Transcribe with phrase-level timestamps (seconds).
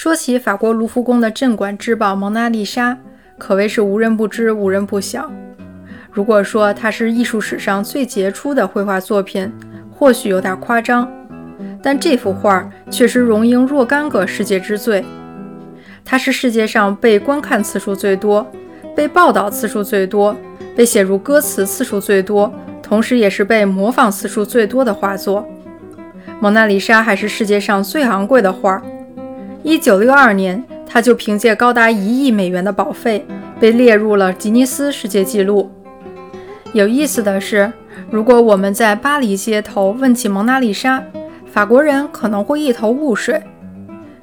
[0.00, 2.92] 说起法国卢浮宫的镇馆之宝《蒙娜丽莎》，
[3.36, 5.28] 可谓是无人不知，无人不晓。
[6.12, 9.52] 如果说它是艺术史上最杰出的绘画作品，
[9.90, 11.10] 或许有点夸张，
[11.82, 15.04] 但这幅画确实荣膺若干个世界之最。
[16.04, 18.48] 它是世界上被观看次数最多、
[18.94, 20.36] 被报道次数最多、
[20.76, 25.44] 被写入歌词次数最多，同时也是被模仿次数最多的画作。
[26.38, 28.80] 《蒙娜丽莎》还是世界上最昂贵的画。
[29.68, 33.26] 一九六二年，他就凭借高达一亿美元的保费，
[33.60, 35.70] 被列入了吉尼斯世界纪录。
[36.72, 37.70] 有意思的是，
[38.10, 41.04] 如果我们在巴黎街头问起蒙娜丽莎，
[41.44, 43.42] 法国人可能会一头雾水。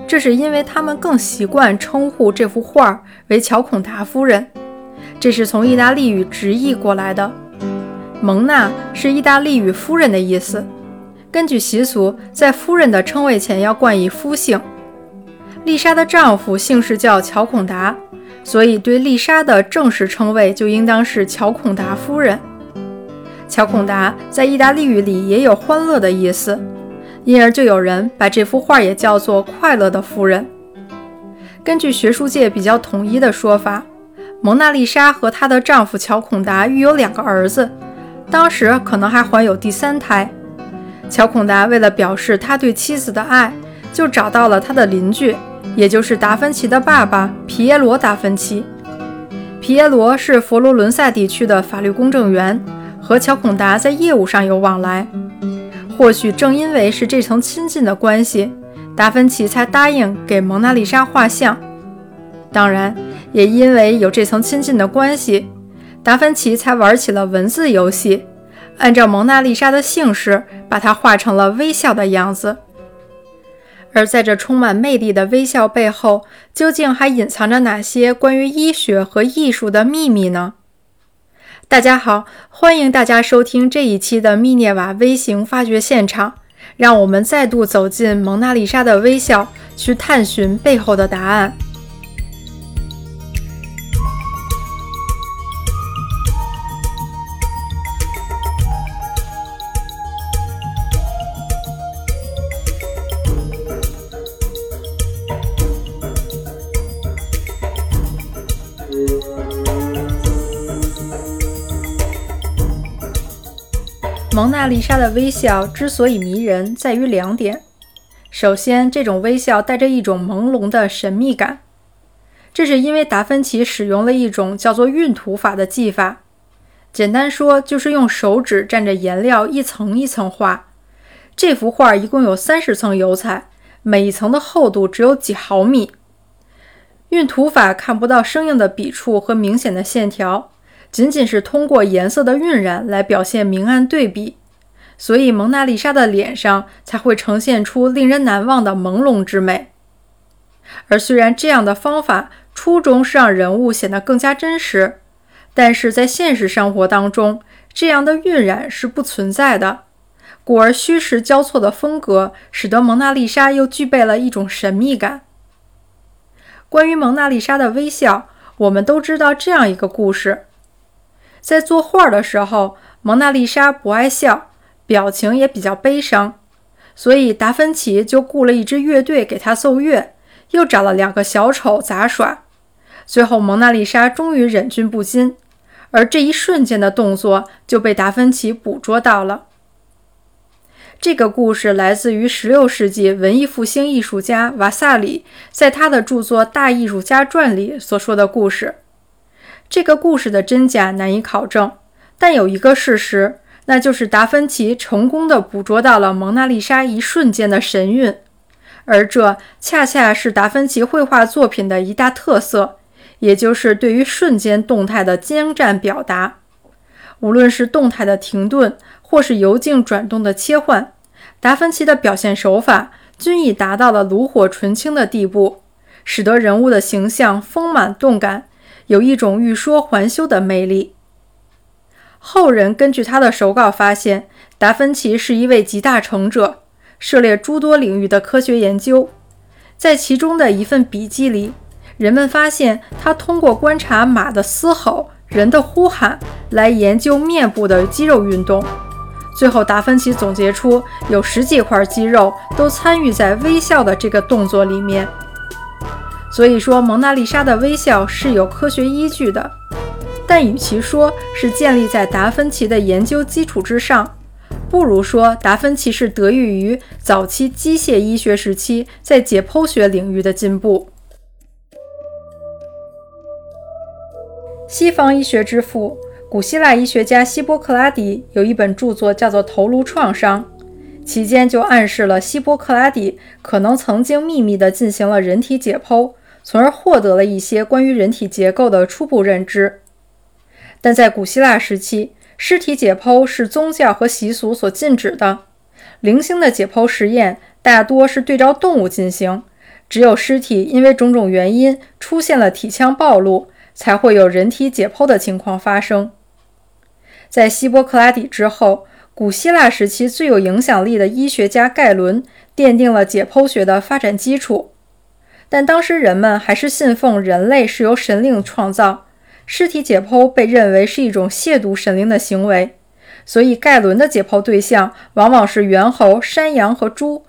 [0.07, 4.47] 这是因为他们更习惯称呼这幅画为乔孔达夫人，
[5.19, 7.31] 这是从意大利语直译过来的。
[8.19, 10.65] 蒙娜是意大利语“夫人”的意思。
[11.31, 14.59] 根据习俗，在夫人的称谓前要冠以夫姓。
[15.65, 17.95] 丽莎的丈夫姓氏叫乔孔达，
[18.43, 22.39] 所以对丽莎的正式称谓就应当是乔孔达夫人。
[23.47, 26.59] 乔孔达在意大利语里也有欢乐的意思，
[27.23, 30.45] 因而就有人把这幅画也叫做快乐的夫人。
[31.63, 33.83] 根据学术界比较统一的说法，
[34.41, 37.67] 蒙娜丽莎和她的丈夫乔孔达育有两个儿子，
[38.29, 40.29] 当时可能还怀有第三胎。
[41.09, 43.51] 乔孔达为了表示他对妻子的爱，
[43.91, 45.35] 就找到了他的邻居。
[45.75, 48.63] 也就是达芬奇的爸爸皮耶罗·达芬奇。
[49.59, 52.63] 皮耶罗是佛罗伦萨地区的法律公证员，
[53.01, 55.05] 和乔孔达在业务上有往来。
[55.97, 58.51] 或许正因为是这层亲近的关系，
[58.95, 61.57] 达芬奇才答应给蒙娜丽莎画像。
[62.51, 62.95] 当然，
[63.31, 65.47] 也因为有这层亲近的关系，
[66.03, 68.25] 达芬奇才玩起了文字游戏，
[68.77, 72.55] 按照蒙娜丽莎的姓氏，把它画成了微笑的样子。
[73.95, 80.55] 而在这充满魅力的微笑背后，究竟还隐藏着哪些关于医学和艺术的秘密呢？
[81.69, 86.33] 大家好，欢迎大家收听这一期的密涅瓦微型发掘现场，
[86.75, 91.55] 让我们再度走进蒙娜丽莎的微笑，去探寻背后的答案。
[114.35, 117.61] 蒙娜丽莎的微笑之所以迷人，在于两点。
[118.29, 121.59] 首先，这种微笑带着一种朦胧的神秘感，
[122.53, 126.23] 这是因为达芬奇使用了一种叫做晕涂法的技法。
[126.91, 130.67] 简单说，就是用手指蘸着颜料一层一层画。
[131.37, 133.47] 这幅画一共有三十层油彩，
[133.83, 135.93] 每一层的厚度只有几毫米。
[137.11, 140.51] 晕涂法看不到生硬的笔触和明显的线条。
[140.95, 144.37] 仅仅是通过颜色的晕染来表现明暗对比，
[144.97, 149.73] 所以蒙娜丽莎的脸上才会呈现出令人难忘的朦胧之美。
[150.87, 155.01] 而虽然这样的方法初衷是让人物显得更加真实，
[155.53, 157.41] 但是在现实生活当中，
[157.73, 159.81] 这样的晕染是不存在的，
[160.45, 165.23] 故而虚实交错的风格使得蒙娜丽莎又具备了一种神秘感。
[166.69, 170.45] 关于蒙娜丽莎的微笑，我们都知道这样一个故事。
[171.45, 174.49] 在作画的时候，蒙娜丽莎不爱笑，
[174.87, 176.39] 表情也比较悲伤，
[176.95, 180.15] 所以达芬奇就雇了一支乐队给她奏乐，
[180.49, 182.45] 又找了两个小丑杂耍。
[183.05, 185.35] 最后，蒙娜丽莎终于忍俊不禁，
[185.91, 189.43] 而这一瞬间的动作就被达芬奇捕捉到了。
[190.99, 198.73] 这个故事来自于16世纪文艺复兴艺术家瓦萨里在他的著作《大艺术家传》里所说的故事。
[199.69, 201.71] 这个故事的真假难以考证，
[202.17, 208.15] 但有一个事实，那就是达芬奇成功的捕捉到了蒙娜丽莎一瞬间的神韵，
[208.85, 212.77] 而这恰恰是达芬奇绘画作品的一大特色，
[213.19, 216.37] 也就是对于瞬间动态的精湛表达。
[217.21, 220.93] 无论是动态的停顿，或是由静转动的切换，
[221.39, 225.63] 达芬奇的表现手法均已达到了炉火纯青的地步，
[226.03, 228.47] 使得人物的形象丰满动感。
[228.87, 230.93] 有一种欲说还休的魅力。
[232.19, 234.27] 后人根据他的手稿发现，
[234.57, 236.63] 达芬奇是一位集大成者，
[236.97, 239.09] 涉猎诸多领域的科学研究。
[239.77, 241.53] 在其中的一份笔记里，
[241.97, 248.63] 人们发现他通过观察马的嘶吼、人的呼喊来研究面部的肌肉运动。
[249.37, 255.07] 最后，达芬奇总结出有十几块肌肉都参与在微笑的这个动作里面。
[256.35, 259.49] 所以说蒙娜丽莎的微笑是有科学依据的。
[260.27, 264.17] 但与其说是建立在达芬奇的研究基础之上，
[264.69, 270.89] 不如说达芬奇是得益于早期机械医学时期在解剖学领域的进步。
[274.67, 275.97] 西方医学之父、
[276.29, 280.43] 古希腊医学家希波克拉底有一本著作叫做《头颅创伤》，
[281.05, 286.11] 期间就暗示了希波克拉底可能曾经秘密地进行了人体解剖，
[286.45, 289.81] 从而获得了一些关于人体结构的初步认知。
[290.79, 295.39] 但在古希腊时期，尸体解剖是宗教和习俗所禁止的。
[296.01, 299.41] 零星的解剖实验大多是对照动物进行，
[299.89, 306.11] 只有尸体因为种种原因出现了体腔暴露，才会有人体解剖的情况发生。
[307.27, 312.23] 在希波克拉底之后，古希腊时期最有影响力的医学家盖伦
[312.55, 314.74] 奠定了解剖学的发展基础。
[315.49, 319.05] 但当时人们还是信奉人类是由神灵创造。
[319.45, 322.75] 尸体解剖被认为是一种亵渎神灵的行为，
[323.25, 327.23] 所以盖伦的解剖对象往往是猿猴、山羊和猪，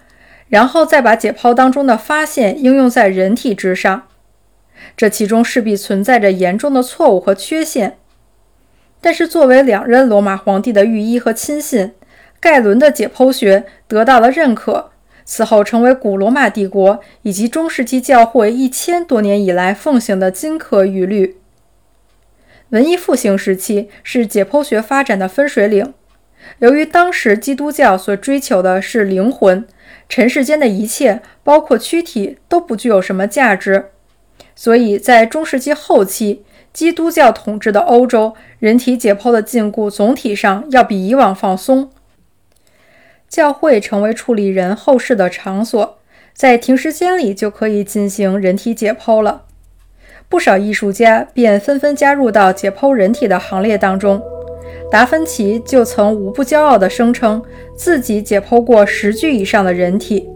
[0.48, 4.04] 然后再把解剖当中的发现应用在人体之上。
[4.96, 7.98] 这其中势必存在着严重的错误和缺陷。
[9.02, 11.92] 但是，作为两任罗马皇帝的御医和亲信，
[12.40, 14.90] 盖伦的解剖学得到了认可，
[15.26, 21.36] 此后成为古罗马帝国以及中世纪教会一千多年以来奉行的金科玉律。
[22.70, 25.92] 文艺复兴时期是解剖学发展的分水岭。
[26.60, 29.66] 由于当时基督教所追求的是灵魂，
[30.08, 33.86] 尘世间的一切，包括躯体，都不具有什么价值，
[34.54, 41.90] 所以在中世纪后期，基督教统治的欧洲，人体解剖的禁锢总体上要比以往放松。
[43.28, 45.98] 教会成为处理人后事的场所，
[46.34, 49.42] 在停尸间里就可以进行人体解剖了。
[50.28, 54.22] 不少艺术家便纷纷加入到解剖人体的行列当中。
[54.90, 57.42] 达芬奇就曾无不骄傲地声称
[57.76, 60.28] 自己解剖过十具以上的人体。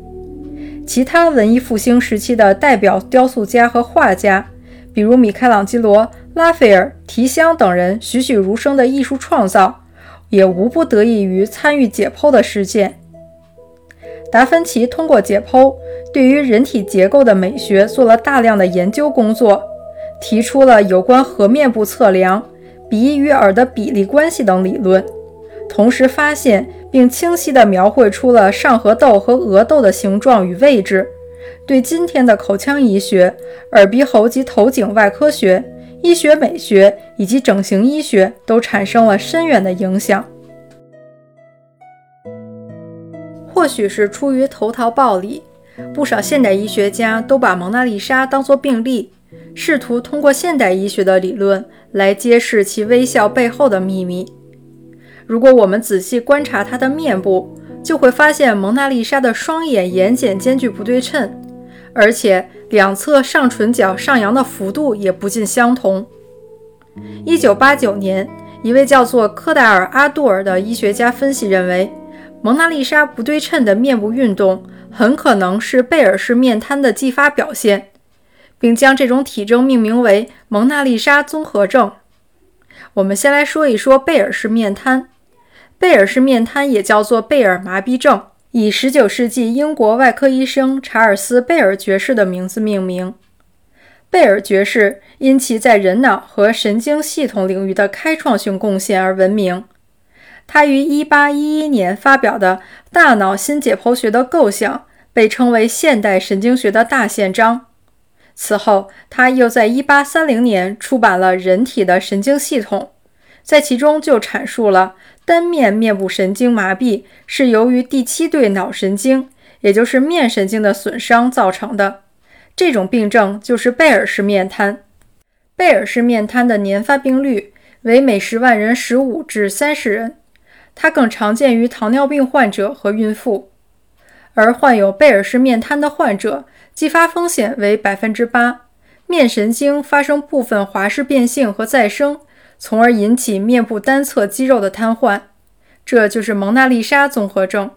[0.86, 4.48] 其他文艺复兴时期的代表雕塑家和画家，
[4.92, 9.79] 比如米开朗基罗、拉斐尔、提香等人栩栩如生的艺术创造，
[10.30, 12.94] 也无不得益于参与解剖的实践。
[14.32, 15.74] 达芬奇通过解剖，
[16.12, 19.62] 对于人体结构的美学做了大量的研究工作。
[20.22, 22.46] 提出了有关颌面部测量、
[22.90, 25.02] 鼻与耳的比例关系等理论，
[25.66, 31.08] 同时发现并清晰地描绘出了上颌窦和额窦的形状与位置，
[31.66, 33.34] 对今天的口腔医学、
[33.72, 35.64] 耳鼻喉及头颈外科学、
[36.02, 40.24] 医学美学以及整形医学都产生了深远的影响。
[43.46, 45.42] 或许是出于投桃报李，
[45.92, 49.12] 不少现代医学家都把蒙娜丽莎当作病例。
[49.54, 54.26] 试图通过现代医学的理论来揭示其微笑背后的秘密。
[55.26, 61.30] 如果我们仔细观察她的面部，就会发现蒙娜丽莎的双眼眼睑间距不对称，
[61.92, 66.06] 而且两侧上唇角上扬的幅度也不尽相同。
[67.26, 68.28] 一九八九年，
[68.62, 71.92] 一位叫做科达尔·阿杜尔的医学家分析认为，
[72.42, 77.88] 蒙娜丽莎不对称的面部运动很可能是贝尔氏面瘫的继发表现。
[78.60, 81.92] 并将这种体征命名为蒙娜丽莎综合症。
[82.92, 85.08] 我们先来说一说贝尔氏面瘫。
[85.78, 88.20] 贝尔氏面瘫也叫做贝尔麻痹症，
[88.52, 93.14] 以19世纪英国外科医生查尔斯·贝尔爵士的名字命名。
[94.10, 99.64] 贝尔爵士因其在人脑和神经系统领域的开创性贡献而闻名。
[100.48, 107.66] 他于1811年发表的大脑新解剖学的构想被称为现代神经学的大宪章。
[108.34, 112.80] 此后，他又在1830年出版了《人体的神经系统》，
[113.44, 114.96] 在其中就阐述了
[115.30, 119.28] 单面面部神经麻痹是由于第七对脑神经，
[119.60, 122.00] 也就是面神经的损伤造成的。
[122.56, 124.82] 这种病症就是贝尔氏面瘫。
[125.54, 130.16] 贝尔氏面瘫的年发病率为每十万人15至30人，
[130.74, 133.52] 它更常见于糖尿病患者和孕妇，
[134.34, 136.44] 而患有贝尔氏面瘫的患者。
[136.74, 138.62] 继发风险为百分之八，
[139.06, 142.18] 面神经发生部分滑式变性和再生，
[142.62, 145.22] 从而引起面部单侧肌肉的瘫痪，
[145.86, 147.70] 这就是蒙娜丽莎综合症。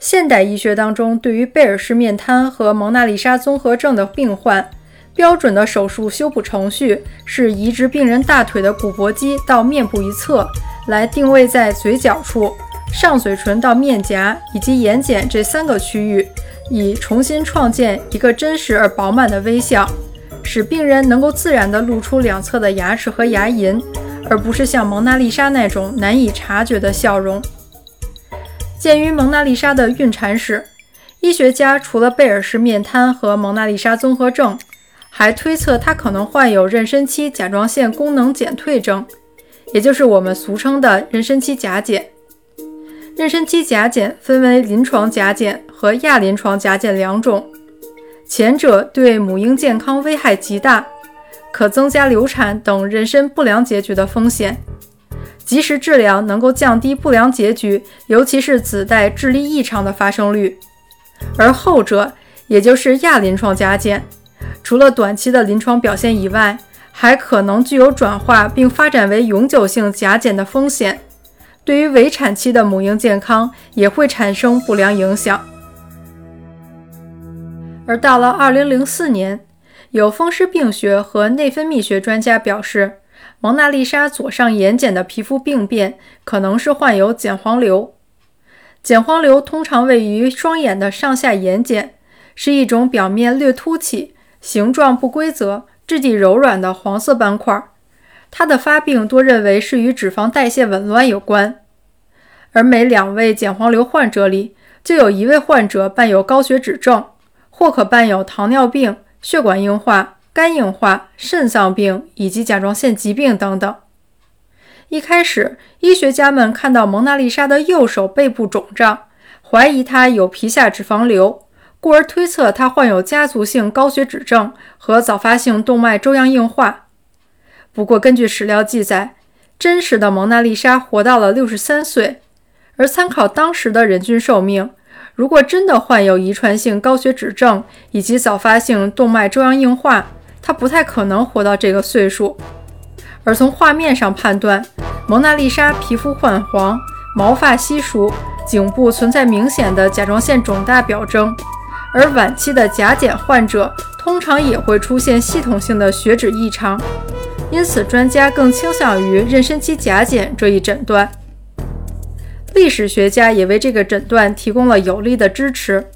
[0.00, 4.68] 现代医学当中，对于贝尔氏面瘫和蒙娜丽莎综合症的病患，
[5.14, 10.44] 标准的手术修补程序是移植病人大腿的骨薄肌到面部一侧，
[10.88, 12.52] 来定位在嘴角处，
[12.92, 16.26] 上嘴唇到面颊以及眼睑这三个区域，
[16.68, 19.88] 以重新创建一个真实而饱满的微笑，
[20.42, 23.82] 使病人能够自然地露出两侧的牙齿和牙龈，
[24.28, 27.42] 而不是像蒙娜丽莎那种难以察觉的笑容。
[28.78, 30.64] 鉴于蒙娜丽莎的孕产史，
[31.20, 34.58] 医学家除了贝尔氏面瘫和蒙娜丽莎综合症，
[35.08, 39.06] 还推测她可能患有妊娠期甲状腺功能减退症，
[39.72, 42.08] 也就是我们俗称的妊娠期甲减。
[43.16, 47.46] 妊娠期甲减分为临床甲减和亚临床甲减两种，
[48.26, 50.86] 前者对母婴健康危害极大，
[51.52, 54.58] 可增加流产等妊娠不良结局的风险。
[55.44, 60.58] 及时治疗能够降低不良结局，尤其是子代智力异常的发生率。
[61.36, 62.12] 而后者，
[62.46, 64.02] 也就是亚临床甲减，
[64.62, 66.56] 除了短期的临床表现以外，
[66.90, 71.00] 还可能具有转化并发展为永久性甲减的风险，
[71.64, 75.44] 对于围产期的母婴健康也会产生不良影响。
[77.86, 79.40] 而到了2004年，
[79.90, 82.98] 有风湿病学和内分泌学专家表示。
[83.44, 87.92] 蒙娜丽莎左上眼睑的皮肤病变可能是患有睑黄瘤。
[88.84, 91.88] 睑黄瘤通常位于双眼的上下眼睑，
[92.36, 97.60] 是一种表面略凸起、形状不规则、质地柔软的黄色斑块。
[98.30, 101.60] 它的发病多认为是与脂肪代谢紊乱有关。
[102.52, 107.04] 而每两位睑黄瘤患者里，就有一位患者伴有高血脂症，
[107.52, 110.16] 或可伴有糖尿病、血管硬化。
[110.34, 113.74] 肝硬化、肾脏病以及甲状腺疾病等等。
[114.88, 119.00] 一开始，医学家们看到蒙娜丽莎的右手背部肿胀，
[119.42, 121.42] 怀疑她有皮下脂肪瘤，
[121.80, 126.86] 故而推测她患有家族性高血脂症和早发性动脉粥样硬化。
[127.74, 129.16] 不过，根据史料记载，
[129.58, 132.22] 真实的蒙娜丽莎活到了六十三岁，
[132.76, 134.70] 而参考当时的人均寿命，
[135.14, 140.06] 如果真的患有遗传性高血脂症以及早发性动脉粥样硬化，
[140.40, 142.36] 他不太可能活到这个岁数，
[143.22, 144.64] 而从画面上判断，
[145.06, 146.80] 蒙娜丽莎皮肤泛黄、
[147.14, 148.10] 毛发稀疏、
[148.46, 151.36] 颈部存在明显的甲状腺肿大表征，
[151.92, 156.80] 而晚期的甲减患者通常也会出现系统性的血脂异常，
[157.50, 161.08] 因此专家更倾向于妊娠期甲减这一诊断。
[162.54, 165.86] 历史学家也为这个诊断提供了有力的支持。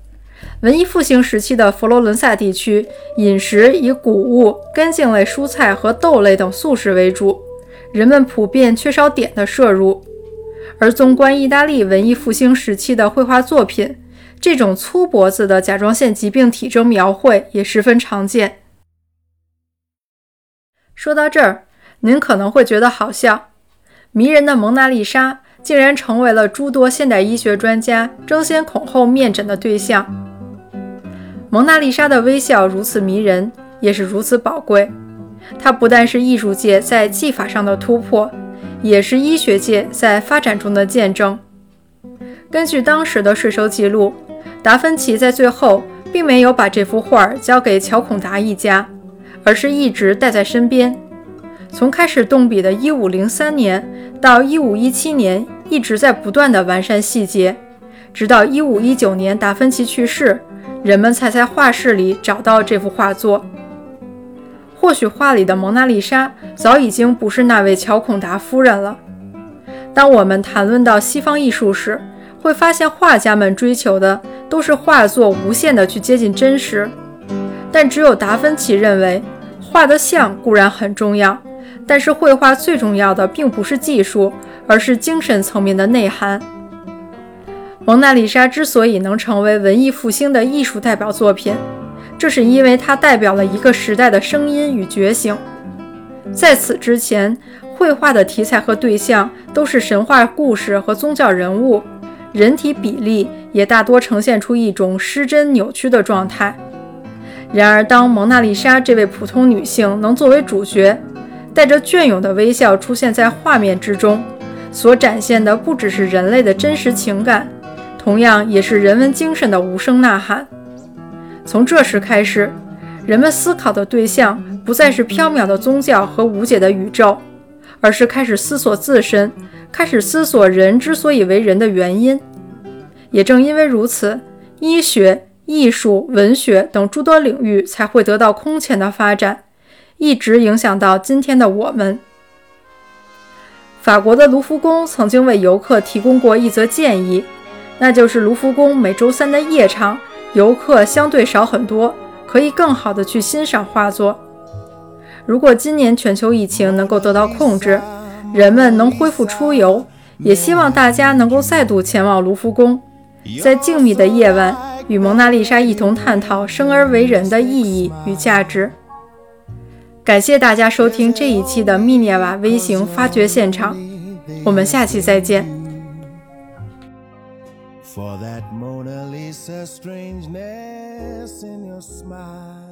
[0.60, 2.86] 文艺复兴时期的佛罗伦萨地区，
[3.16, 7.40] 饮食以谷物、根茎类蔬菜和豆类等素食为主，
[7.92, 10.04] 人们普遍缺少碘的摄入。
[10.78, 14.02] 而纵观意大利文艺复兴时期的绘画作品，
[14.40, 18.60] 这种粗脖子的甲状腺疾病体征描绘也十分常见。
[20.94, 21.66] 说到这儿，
[22.00, 23.50] 您可能会觉得好笑，
[24.12, 30.06] 迷人的蒙娜丽莎竟然成为了诸多现代医学专家争先恐后面诊的对象。
[31.50, 34.88] 蒙娜丽莎的微笑如此迷人，也是如此宝贵。
[35.58, 38.30] 它不但是艺术界在技法上的突破，
[38.80, 41.36] 也是医学界在发展中的见证。
[42.48, 44.14] 根据当时的税收记录，
[44.62, 45.82] 达芬奇在最后
[46.12, 48.88] 并没有把这幅画交给乔孔达一家，
[49.42, 50.96] 而是一直带在身边。
[51.72, 53.84] 从开始动笔的1503年
[54.20, 57.56] 到1517年，一直在不断的完善细节，
[58.14, 60.40] 直到1519年达芬奇去世。
[60.82, 63.44] 人们才在画室里找到这幅画作。
[64.78, 68.96] 或许画里的蒙娜丽莎早已经不是那位乔孔达夫人了。
[69.92, 72.00] 当我们谈论到西方艺术时，
[72.40, 76.88] 会发现画家们追求的都是画作无限的去接近真实。
[77.72, 79.20] 但只有达芬奇认为，
[79.60, 81.36] 画的像固然很重要，
[81.86, 84.32] 但是绘画最重要的并不是技术，
[84.66, 86.40] 而是精神层面的内涵。
[87.84, 91.54] 蒙娜丽莎之所以能成为文艺复兴的艺术代表作品，
[92.18, 95.36] 这是因为它代表了一个时代的声音与觉醒。
[96.32, 97.36] 在此之前，
[97.76, 101.80] 绘画的题材和对象都是神话故事和宗教人物，
[102.32, 106.58] 人体比例也大多呈现出一种失真扭曲的状态。
[107.52, 111.00] 然而，当蒙娜丽莎这位普通女性能作为主角，
[111.56, 114.22] 带着隽永的微笑出现在画面之中，
[114.70, 117.48] 所展现的不只是人类的真实情感。
[117.96, 120.46] 同样也是人文精神的无声呐喊。
[121.46, 122.52] 从这时开始，
[123.06, 127.16] 人们思考的对象不再是缥缈的宗教和无解的宇宙，
[127.80, 129.32] 而是开始思索自身，
[129.72, 132.20] 开始思索人之所以为人的原因。
[133.10, 134.20] 也正因为如此，
[134.60, 139.44] 医学、艺术、文学等诸多领域才会得到空前的发展，
[139.98, 141.98] 一直影响到今天的我们。
[143.80, 147.24] 法国的卢浮宫曾经为游客提供过一则建议，
[147.78, 149.98] 那就是卢浮宫每周三的夜场
[150.32, 151.94] 游客相对少很多，
[152.26, 154.18] 可以更好的去欣赏画作。
[155.24, 157.80] 如果今年全球疫情能够得到控制，
[158.34, 159.86] 人们能恢复出游，
[160.18, 162.80] 也希望大家能够再度前往卢浮宫，
[163.40, 164.56] 在静谧的夜晚
[164.88, 168.70] 与蒙娜丽莎一同探讨生而为人的意义与价值。
[170.06, 173.76] 感谢大家收听这一期的密涅瓦微型发掘现场，
[174.44, 175.44] 我们下期再见。
[177.82, 182.65] For that Mona Lisa strangeness in your smile.